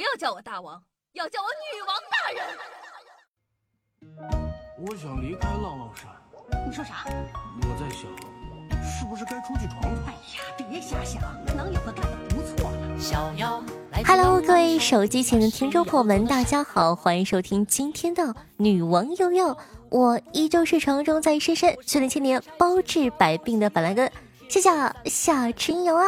[0.00, 2.42] 不要叫我大王，要叫我女王大人。
[4.78, 6.08] 我想离开浪浪山。
[6.66, 7.04] 你说啥？
[7.04, 8.10] 我在想，
[8.82, 9.92] 是不是该出去闯闯？
[10.06, 11.20] 哎呀，别瞎想，
[11.54, 12.98] 能有个干的不错了。
[12.98, 13.62] 小妖
[14.06, 19.54] ，Hello，各位手机前的听众朋友们，大家好，欢迎收听今天的女王悠悠。
[19.90, 24.10] 我依旧是城中在深深训练千年包治百病的板蓝根，
[24.48, 24.70] 谢谢
[25.04, 26.06] 小春游啊。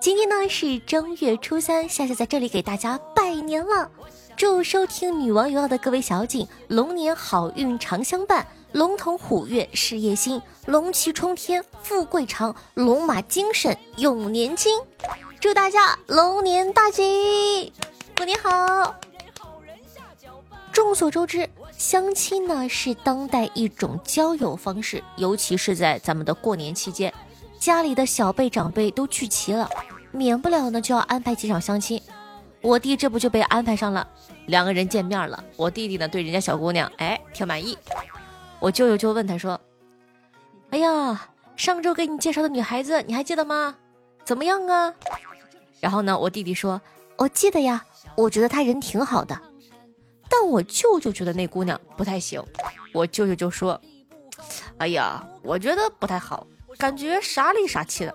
[0.00, 3.90] 今天呢是正月初三，夏夏在这里给大家拜年了。
[4.36, 14.80] 祝收听女王有药的各位小景，龙年好运常相伴，龙腾虎跃事业兴，龙旗冲天富贵长，龙马精神永年轻。
[15.40, 17.72] 祝大家龙年大吉，
[18.16, 18.94] 过年好！
[20.72, 27.12] 众所周知，相亲呢是当代一种交友方式，尤其是在咱们的过年期间，
[27.58, 29.68] 家里的小辈长辈都聚齐了，
[30.12, 32.00] 免不了呢就要安排几场相亲。
[32.60, 34.06] 我弟这不就被安排上了，
[34.46, 35.42] 两个人见面了。
[35.56, 37.76] 我弟弟呢对人家小姑娘哎挺满意，
[38.58, 39.60] 我舅舅就问他说
[40.70, 43.76] ：“哎呀，上周给你介绍的女孩子你还记得吗？
[44.24, 44.94] 怎么样啊？”
[45.80, 46.80] 然后呢，我弟弟说
[47.16, 47.84] ：“我记得呀，
[48.16, 49.40] 我觉得她人挺好的。”
[50.30, 52.42] 但我舅舅觉得那姑娘不太行，
[52.92, 53.80] 我舅舅就说
[54.78, 56.46] ：“哎呀，我觉得不太好，
[56.78, 58.14] 感觉傻里傻气的。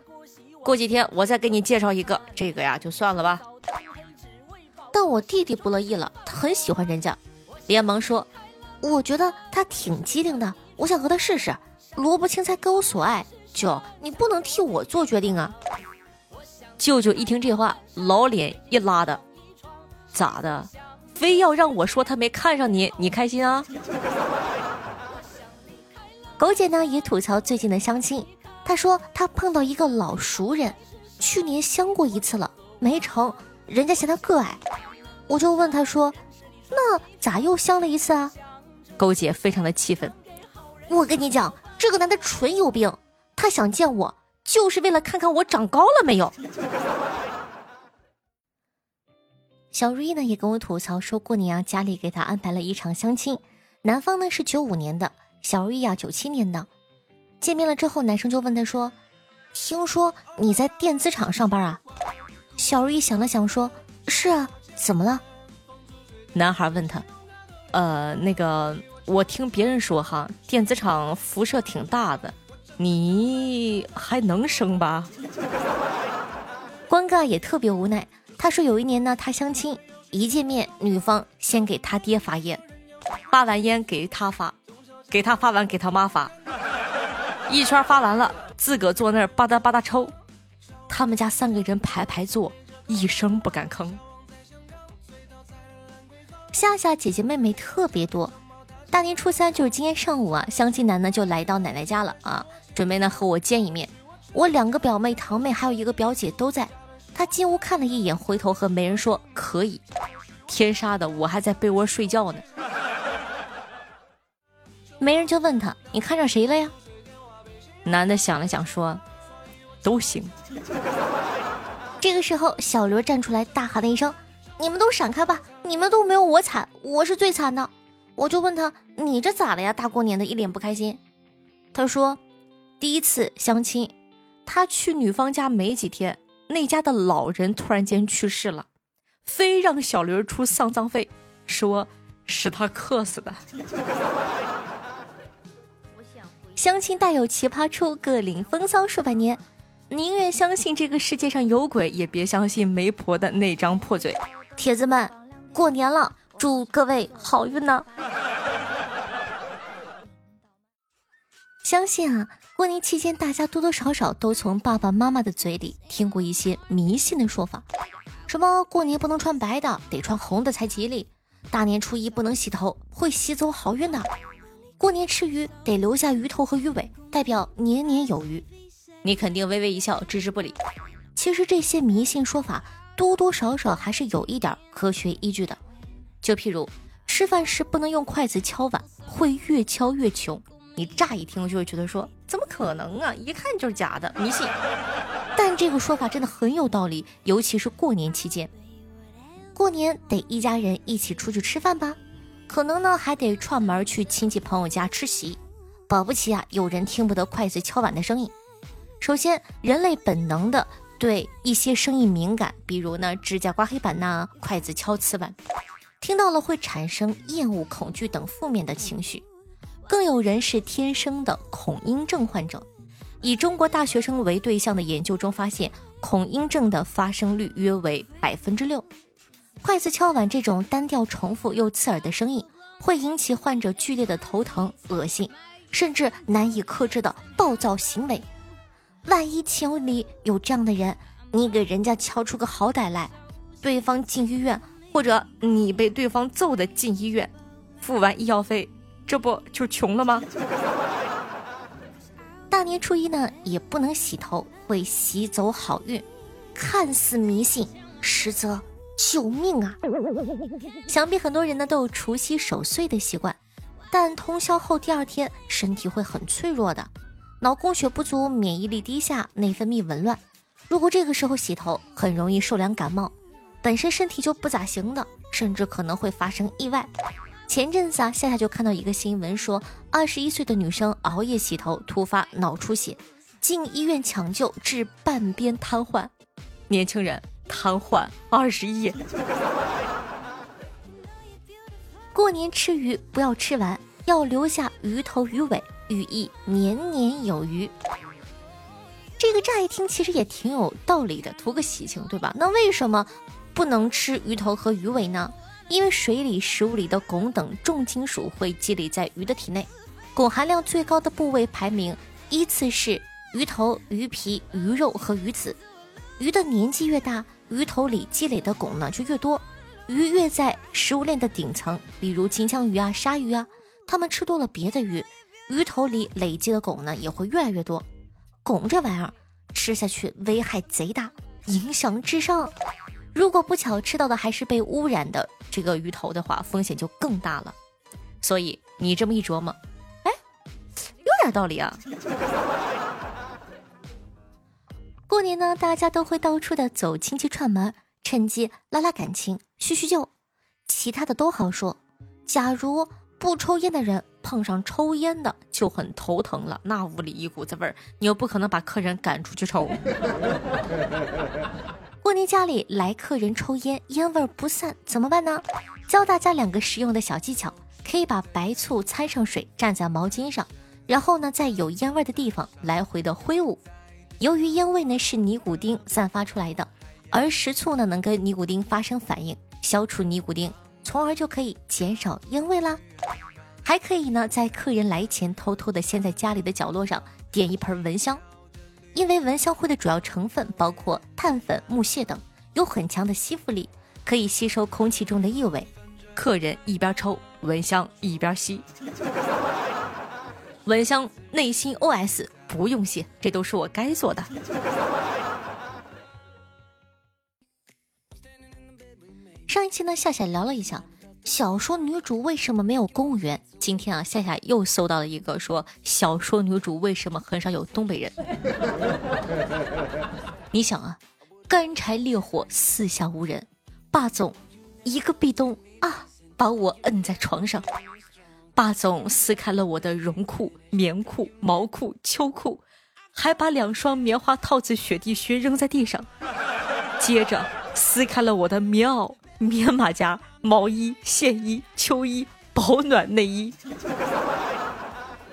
[0.64, 3.42] 过几天我再给你介绍一个，这个呀就算了吧。”
[4.94, 7.18] 但我弟弟不乐意了，他很喜欢人家，
[7.68, 8.26] 连忙说
[8.80, 11.54] ：“我觉得他挺机灵的，我想和他试试。
[11.96, 15.54] 萝卜青菜各有所爱，舅，你不能替我做决定啊。”
[16.78, 19.20] 舅舅一听这话，老脸一拉的
[20.14, 20.68] ：“咋的？
[21.16, 23.64] 非要让我说他没看上你，你开心啊？”
[26.38, 28.26] 狗姐呢也吐槽最近的相亲，
[28.66, 30.74] 她说他碰到一个老熟人，
[31.20, 33.34] 去年相过一次了，没成。
[33.66, 34.58] 人家嫌他个矮，
[35.28, 36.14] 我就问他说
[36.70, 38.32] ：“那咋又相了一次啊？”
[38.98, 40.12] 勾姐非常的气愤，
[40.90, 42.92] 我跟你讲，这个男的纯有病，
[43.36, 46.32] 他想见我就是为了看看我长高了没有。
[49.72, 53.40] 小瑞呢也跟我吐槽说过年啊，家里给他安排了一场相亲，
[53.82, 56.68] 男方呢是九五年的，小瑞啊九七年的。
[57.44, 58.90] 见面了之后，男生就问他说
[59.54, 61.78] ：“听说你在电子厂上班啊？”
[62.56, 63.70] 小瑞想了想，说
[64.08, 65.20] ：“是啊，怎么了？”
[66.32, 67.04] 男孩问他
[67.72, 68.74] ：“呃，那个，
[69.04, 72.34] 我听别人说哈，电子厂辐射挺大的，
[72.78, 75.06] 你还能生吧？”
[76.88, 78.08] 关尬也特别无奈。
[78.38, 79.78] 他说：“有一年呢，他相亲，
[80.12, 82.58] 一见面，女方先给他爹发烟，
[83.30, 84.54] 发完烟给他发，
[85.10, 86.32] 给他发完给他妈发，
[87.50, 90.10] 一圈发完了，自个坐那儿吧嗒吧嗒抽。”
[90.90, 92.52] 他们家三个人排排坐，
[92.88, 93.90] 一声不敢吭。
[96.52, 98.32] 夏夏姐姐妹妹特别多，
[98.92, 102.46] 大年初三就是今天上午啊，相亲男呢就来到奶奶家了啊，
[102.76, 103.90] 准备呢和我见一面。
[104.34, 106.68] 我两个表妹、堂妹还有一个表姐都在。
[107.16, 109.82] 他进屋看了一眼，回头和媒人说可以。
[110.48, 112.40] 天杀的，我还在被窝睡觉呢。
[115.00, 116.70] 媒人就问他：“你看上谁了呀？”
[117.84, 119.00] 男的想了想说。
[119.84, 120.24] 都行。
[122.00, 124.14] 这个时候，小刘站出来大喊了一声
[124.58, 125.42] ：“你们都闪开吧！
[125.64, 127.70] 你们都没有我惨，我是最惨的。”
[128.16, 129.74] 我就问他：“你这咋了呀？
[129.74, 130.98] 大过年的，一脸不开心。”
[131.74, 132.18] 他说
[132.80, 133.94] ：“第一次相亲，
[134.46, 136.18] 他去女方家没几天，
[136.48, 138.68] 那家的老人突然间去世了，
[139.26, 141.10] 非让小刘出丧葬费，
[141.46, 141.86] 说
[142.26, 143.36] 是他克死的。”
[146.56, 149.38] 相亲带有奇葩处，各领风骚数百年。
[149.90, 154.16] 宁愿相信这个世界上有鬼，也别相信媒婆的那张破嘴。
[154.56, 155.10] 铁子们，
[155.52, 157.86] 过年了，祝各位好运呢！
[161.64, 167.64] 相信啊，过年期间大家多多少少都从爸爸妈妈的嘴里听过一些迷信的说法，
[168.28, 171.08] 什么过年不能穿白的，得穿红的才吉利；
[171.52, 174.00] 大年初一不能洗头，会洗走好运的；
[174.84, 178.44] 过年吃鱼得留下鱼头和鱼尾，代表年年有余。
[179.02, 180.54] 你肯定微微一笑，置之不理。
[181.16, 182.62] 其实这些迷信说法
[182.98, 185.58] 多多少少还是有一点科学依据的。
[186.22, 186.68] 就譬如
[187.08, 190.44] 吃饭时不能用筷子敲碗，会越敲越穷。
[190.76, 193.16] 你乍一听就会觉得说怎么可能啊？
[193.16, 194.46] 一看就是假的迷信。
[195.38, 198.50] 但这个说法真的很有道理，尤其是过年期间。
[199.54, 201.96] 过年得一家人一起出去吃饭吧？
[202.54, 205.36] 可能呢还得串门去亲戚朋友家吃席。
[205.88, 208.30] 保不齐啊，有人听不得筷子敲碗的声音。
[209.00, 210.68] 首先，人类本能的
[211.00, 215.34] 对一些声音敏感，比如呢指甲刮黑板呐，筷子敲瓷碗，
[216.00, 219.24] 听到了会产生厌恶、恐惧等负面的情绪。
[219.88, 222.64] 更有人是天生的恐音症患者。
[223.24, 228.86] 以中国大学生为对象的研究中发现，恐音症的发生率约为百分之六。
[229.62, 232.44] 筷子敲碗这种单调、重复又刺耳的声音，
[232.80, 235.30] 会引起患者剧烈的头疼、恶心，
[235.72, 238.22] 甚至难以克制的暴躁行为。
[239.06, 240.96] 万一情里有这样的人，
[241.32, 243.10] 你给人家敲出个好歹来，
[243.62, 244.60] 对方进医院，
[244.92, 247.30] 或者你被对方揍的进医院，
[247.80, 248.70] 付完医药费，
[249.08, 250.22] 这不就穷了吗？
[252.50, 256.02] 大年初一呢，也不能洗头，会洗走好运。
[256.54, 257.68] 看似迷信，
[258.00, 258.62] 实则
[258.98, 259.76] 救命啊！
[260.88, 263.36] 想必很多人呢都有除夕守岁的习惯，
[263.92, 266.88] 但通宵后第二天身体会很脆弱的，
[267.40, 270.18] 脑供血不足，免疫力低下，内分泌紊乱。
[270.70, 273.12] 如果这个时候洗头，很容易受凉感冒，
[273.62, 276.88] 本身身体就不咋行的，甚至可能会发生意外。
[277.48, 279.62] 前阵子啊，夏夏就看到一个新闻，说
[279.92, 282.98] 二十一岁的女生熬夜洗头，突发脑出血，
[283.42, 286.08] 进医院抢救，致半边瘫痪。
[286.70, 288.94] 年轻人瘫痪二十一。
[292.14, 297.70] 过年吃鱼不要吃完，要留下鱼头鱼尾，寓意年年有余。
[299.18, 302.34] 这个乍一听其实也挺有道理的，图个喜庆，对吧？
[302.38, 303.06] 那为什么
[303.54, 305.32] 不能吃鱼头和鱼尾呢？
[305.70, 309.66] 因为水里、食物里的汞等重金属会积累在鱼的体内，
[310.14, 311.96] 汞含量最高的部位排名
[312.30, 313.02] 依次是
[313.34, 315.56] 鱼头、鱼皮、鱼肉和鱼籽。
[316.24, 319.42] 鱼的年纪越大，鱼头里积累的汞呢就越多。
[319.88, 323.46] 鱼越在食物链的顶层，比如金枪鱼啊、鲨鱼啊，
[323.86, 325.04] 它们吃多了别的鱼，
[325.50, 327.84] 鱼头里累积的汞呢也会越来越多。
[328.42, 329.14] 汞这玩意儿
[329.54, 331.12] 吃下去危害贼大，
[331.48, 332.50] 影响智商。
[333.14, 337.54] 如果不巧吃到的还是被污染的这个鱼头的话，风险就更大了。
[338.22, 339.54] 所以你这么一琢磨，
[340.04, 340.12] 哎，
[341.00, 341.78] 有点道理啊。
[345.14, 350.10] 过年呢，大家都会到处的走亲戚串门，趁机拉拉感情、叙叙旧。
[350.68, 351.78] 其他的都好说，
[352.26, 352.88] 假如
[353.20, 356.60] 不抽烟的人碰上抽烟的，就很头疼了。
[356.64, 359.70] 那屋里一股子味儿，你又不可能把客人赶出去抽。
[362.02, 365.40] 过年家里来客人抽烟，烟味不散，怎么办呢？
[365.88, 367.54] 教大家两个实用的小技巧：
[367.88, 370.48] 可以把白醋掺上水，蘸在毛巾上，
[370.88, 373.60] 然后呢，在有烟味的地方来回的挥舞。
[374.24, 376.66] 由于烟味呢是尼古丁散发出来的，
[377.10, 380.50] 而食醋呢能跟尼古丁发生反应，消除尼古丁，
[380.82, 382.80] 从而就可以减少烟味啦。
[383.66, 387.04] 还可以呢，在客人来前偷偷的先在家里的角落上
[387.34, 388.18] 点一盆蚊香。
[388.94, 392.18] 因为蚊香灰的主要成分包括碳粉、木屑等，
[392.54, 393.68] 有很强的吸附力，
[394.06, 395.68] 可以吸收空气中的异味。
[396.16, 398.62] 客人一边抽蚊香一边吸，
[400.64, 404.24] 蚊香内心 OS：不用谢，这都是我该做的。
[409.48, 410.84] 上一期呢，夏夏聊了一下。
[411.24, 413.42] 小说女主为什么没有公务员？
[413.58, 418.12] 今天啊，夏夏又搜到了一个说小说女主为什么很少有东北人。
[420.52, 421.00] 你想啊，
[421.48, 423.48] 干柴烈火，四下无人，
[423.90, 424.32] 霸总
[424.84, 426.06] 一个壁咚啊，
[426.38, 427.64] 把我摁在床上。
[428.56, 432.60] 霸总撕开了我的绒裤、棉裤、毛裤、秋裤，
[433.12, 436.06] 还把两双棉花套子、雪地靴扔在地上，
[437.00, 437.44] 接着
[437.74, 439.16] 撕开了我的棉袄。
[439.40, 443.54] 棉马甲、毛衣、线衣、秋衣、保暖内衣，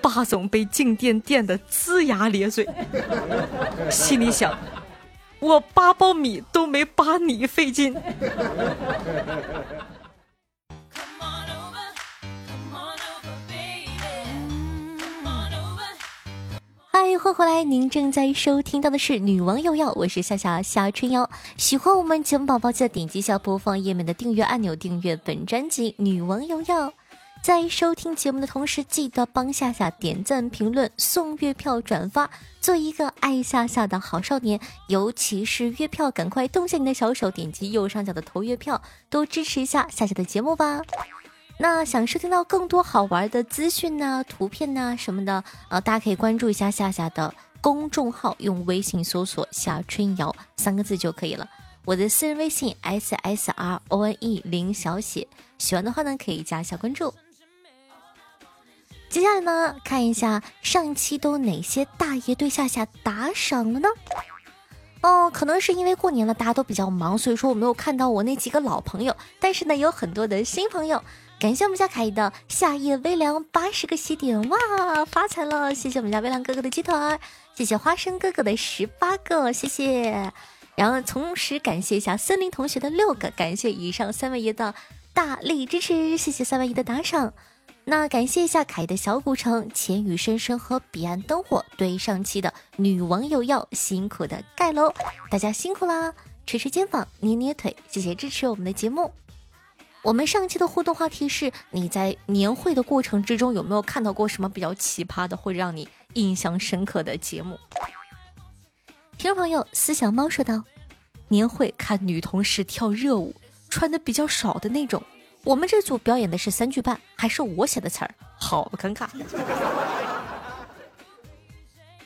[0.01, 2.67] 霸总被静电电得龇牙咧嘴，
[3.89, 4.57] 心里想：
[5.39, 7.95] 我扒苞米都没扒你费劲。
[17.01, 17.63] 嗨，欢迎回来！
[17.63, 21.27] 您正在收听到的是《女王又要》，我是夏夏夏春瑶。
[21.57, 26.89] 喜欢我们节目宝宝，记得点击下播放页面的订阅按钮，订阅本专辑《女王又要》。
[27.41, 32.29] 在收听节目的同时，记得帮夏夏点赞、评论、送月票、转发，
[32.59, 34.59] 做一个爱夏夏的好少年。
[34.87, 38.79] 尤其是月票，赶快动下你的小手，点击右上角的投月票，
[39.09, 40.81] 多支持一下夏夏的节目吧。
[41.61, 51.47] 那想收听到更多好玩的资讯呢、图片呐什么的，呃，大家可以关注一下夏夏的公众号，用微信搜索“夏春瑶”三个字就可以了。
[51.85, 55.27] 我的私人微信 s s r o n e 零小写，
[55.59, 57.13] 喜欢的话呢可以加一下关注。
[59.07, 63.87] 接下来呢，看一下上一期都哪些大爷对夏夏打赏了呢？
[65.01, 71.03] 哦，可能是因为过年了，大家都比较忙，所以说我没有看到我那几个老朋友，但是呢，有很多的新朋友。
[71.41, 75.73] 感谢我们家凯的夏夜微凉八十个喜点，哇，发财了！
[75.73, 76.93] 谢谢我们家微凉哥哥的鸡腿，
[77.55, 80.31] 谢谢花生哥哥的十八个，谢谢。
[80.75, 84.75] 然后同时感谢一下森林同学的六个，感谢以上三位爷的
[85.15, 87.33] 大力支持，谢谢三位爷的打赏。
[87.85, 94.93] 那感谢一下凯的小古城、浅雨深深和彼岸灯火对上期的女网友要辛苦的盖楼，
[95.31, 96.13] 大家辛苦啦！
[96.45, 99.11] 捶捶肩膀，捏捏腿，谢谢支持我们的节目。
[100.03, 107.59] 我们上期的互动话题是：你在年会的过程之中有没有看到过什么比较奇葩的，会让你印象深刻的节目？
[109.15, 110.63] 听众朋友，思想猫说道：
[111.27, 113.35] 年会看女同事跳热舞，
[113.69, 115.03] 穿的比较少的那种。
[115.43, 119.07] 我们这组表演的是三句半，还是我写的词儿，好尴尬。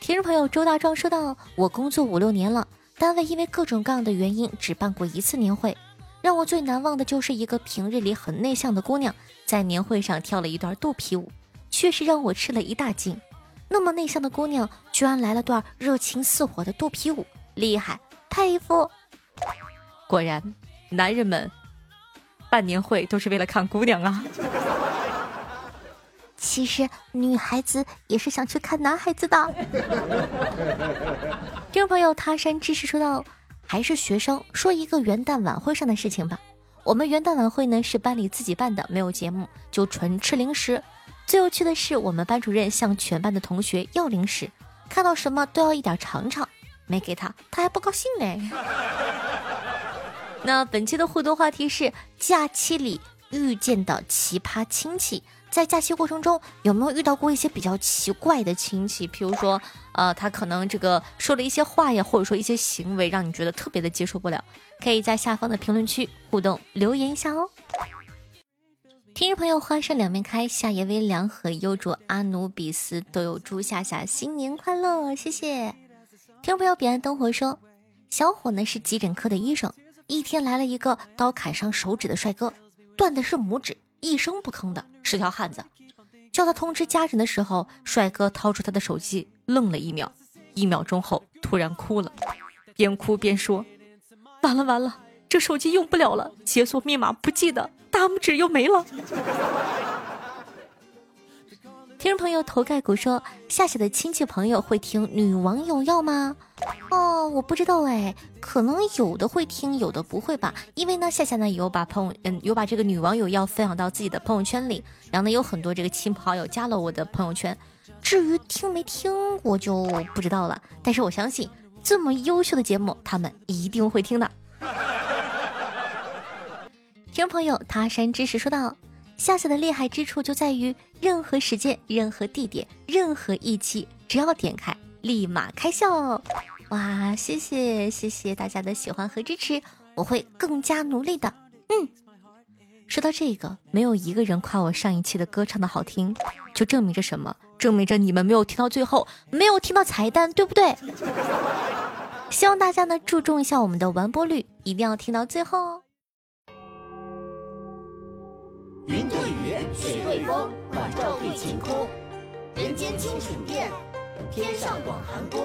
[0.02, 5.76] 听众朋友周大壮说道：“我工作五六年了，单位因为各种各样的原因只办过一次年会，
[6.26, 9.14] 让我最难忘的就是一个平日里很内向的姑娘
[9.46, 11.32] 在年会上跳了一段肚皮舞，
[11.70, 13.22] 确实让我吃了一大惊。
[13.70, 18.90] 那么内向的姑娘居然来了段热情似火的肚皮舞，厉害，佩服！
[20.08, 20.42] 果然，
[20.90, 21.52] 男人们。”
[22.50, 24.24] 办年会都是为了看姑娘啊！
[26.38, 29.54] 其实女孩子也是想去看男孩子的。
[31.72, 33.24] 听众朋友，他山之识说道
[33.68, 36.40] ：“还是学生，说一个元旦晚会上的事情吧。
[36.84, 40.84] 我们元旦晚会呢是班里自己办的，没有节目，就纯吃零食。
[41.26, 44.50] 最有趣的是，我们班主任向全班的同学要零食，
[44.88, 46.48] 看到什么都要一点尝尝，
[46.86, 48.52] 没给他，他还不高兴呢。
[50.44, 55.24] 那本期的互动话题是假期里遇见的奇葩亲戚，
[55.56, 59.08] 在假期过程中有没有遇到过一些比较奇怪的亲戚？
[59.08, 59.62] 比如说，
[59.94, 64.44] 呃，他可能这个说了一些话呀，或者说一些行为，让你觉得特别的接受不了，
[64.84, 67.50] 可以在下方的评论区互动留言一下哦。
[69.14, 75.74] 听众朋友，花生两面开，夏夜微凉和优卓阿努比斯都有祝夏夏新年快乐，谢谢。
[76.44, 77.58] 听众朋友，彼岸灯火说，
[78.10, 79.72] 小伙呢是急诊科的医生。
[80.08, 82.52] 一天来了一个刀砍伤手指的帅哥，
[82.98, 85.64] 断的是拇指，一声不吭的，是条汉子。
[86.32, 90.12] 叫他通知家人的时候，帅哥掏出他的手机，愣了一秒，
[90.54, 92.12] 一秒钟后突然哭了，
[92.76, 93.66] 边哭边说
[94.44, 95.00] ：“完了完了，
[95.30, 98.86] 这手机用不了了，解锁密码不记得，大拇指又没了。”
[102.06, 106.36] 听众朋友头盖骨说：“夏夏的亲戚朋友会听女网友要吗？”
[106.92, 110.54] 哦，我不知道哎，可能有的会听，有的不会吧。
[110.76, 117.58] 因为呢，夏夏呢有把朋友嗯有把这个女网友要分享到自己的朋友圈里，然后呢有很多这个亲朋好友加了我的朋友圈。
[118.04, 120.62] 至于听没听，我就不知道了。
[120.84, 121.50] 但是我相信
[121.84, 124.30] 这么优秀的节目，他们一定会听的。
[127.12, 128.76] 听众朋友，他山之石说道。
[129.18, 136.22] 夏夏的厉害之处就在于，任何时间、任何地点、任何一期，只要点开，立马开笑。
[136.70, 139.62] 哇，谢谢谢谢大家的喜欢和支持，
[139.96, 141.34] 我会更加努力的。
[141.70, 141.88] 嗯，
[142.88, 146.16] 说到这个，没有一个人夸我上一期的歌唱的好听，
[146.54, 147.36] 就证明着什么？
[147.58, 150.76] 证明着你们没有听到最后，没有听到彩蛋，对不对？
[152.30, 155.82] 希望大家呢注重一下我们的完播率，一定要听到最后哦。
[158.88, 161.88] 云对雨，水对风，晚照对晴空。
[162.56, 163.72] 人间清水殿，
[164.32, 165.42] 天上广寒宫。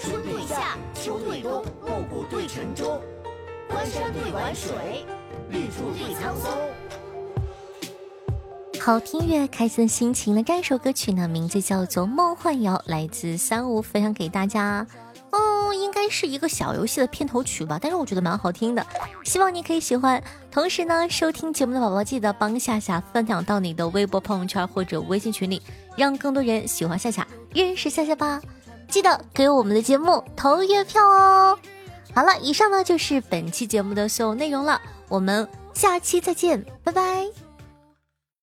[0.00, 3.00] 春对夏，秋对冬，暮鼓对晨钟。
[3.68, 5.06] 关山对晚水，
[5.48, 6.50] 绿竹对苍松。
[8.80, 14.86] 好听乐，开心心情的这首歌曲呢，名字叫做《梦幻谣》，来自三五，分享给大家。
[15.36, 18.86] 哦，应该是一个小游戏的片头曲吧，但是我觉得蛮好听的，
[19.24, 20.22] 希望你可以喜欢。
[20.50, 25.60] 同时呢，收听节目的宝宝记得帮夏夏分享到你的微博朋友圈或者微信群里，
[25.96, 28.40] 让更多人喜欢夏夏，认识夏夏吧。
[28.88, 31.58] 记得给我们的节目投月票哦。
[32.14, 37.45] 好了，以上呢就是本期节目的所有内容了，我们下期再见，拜拜。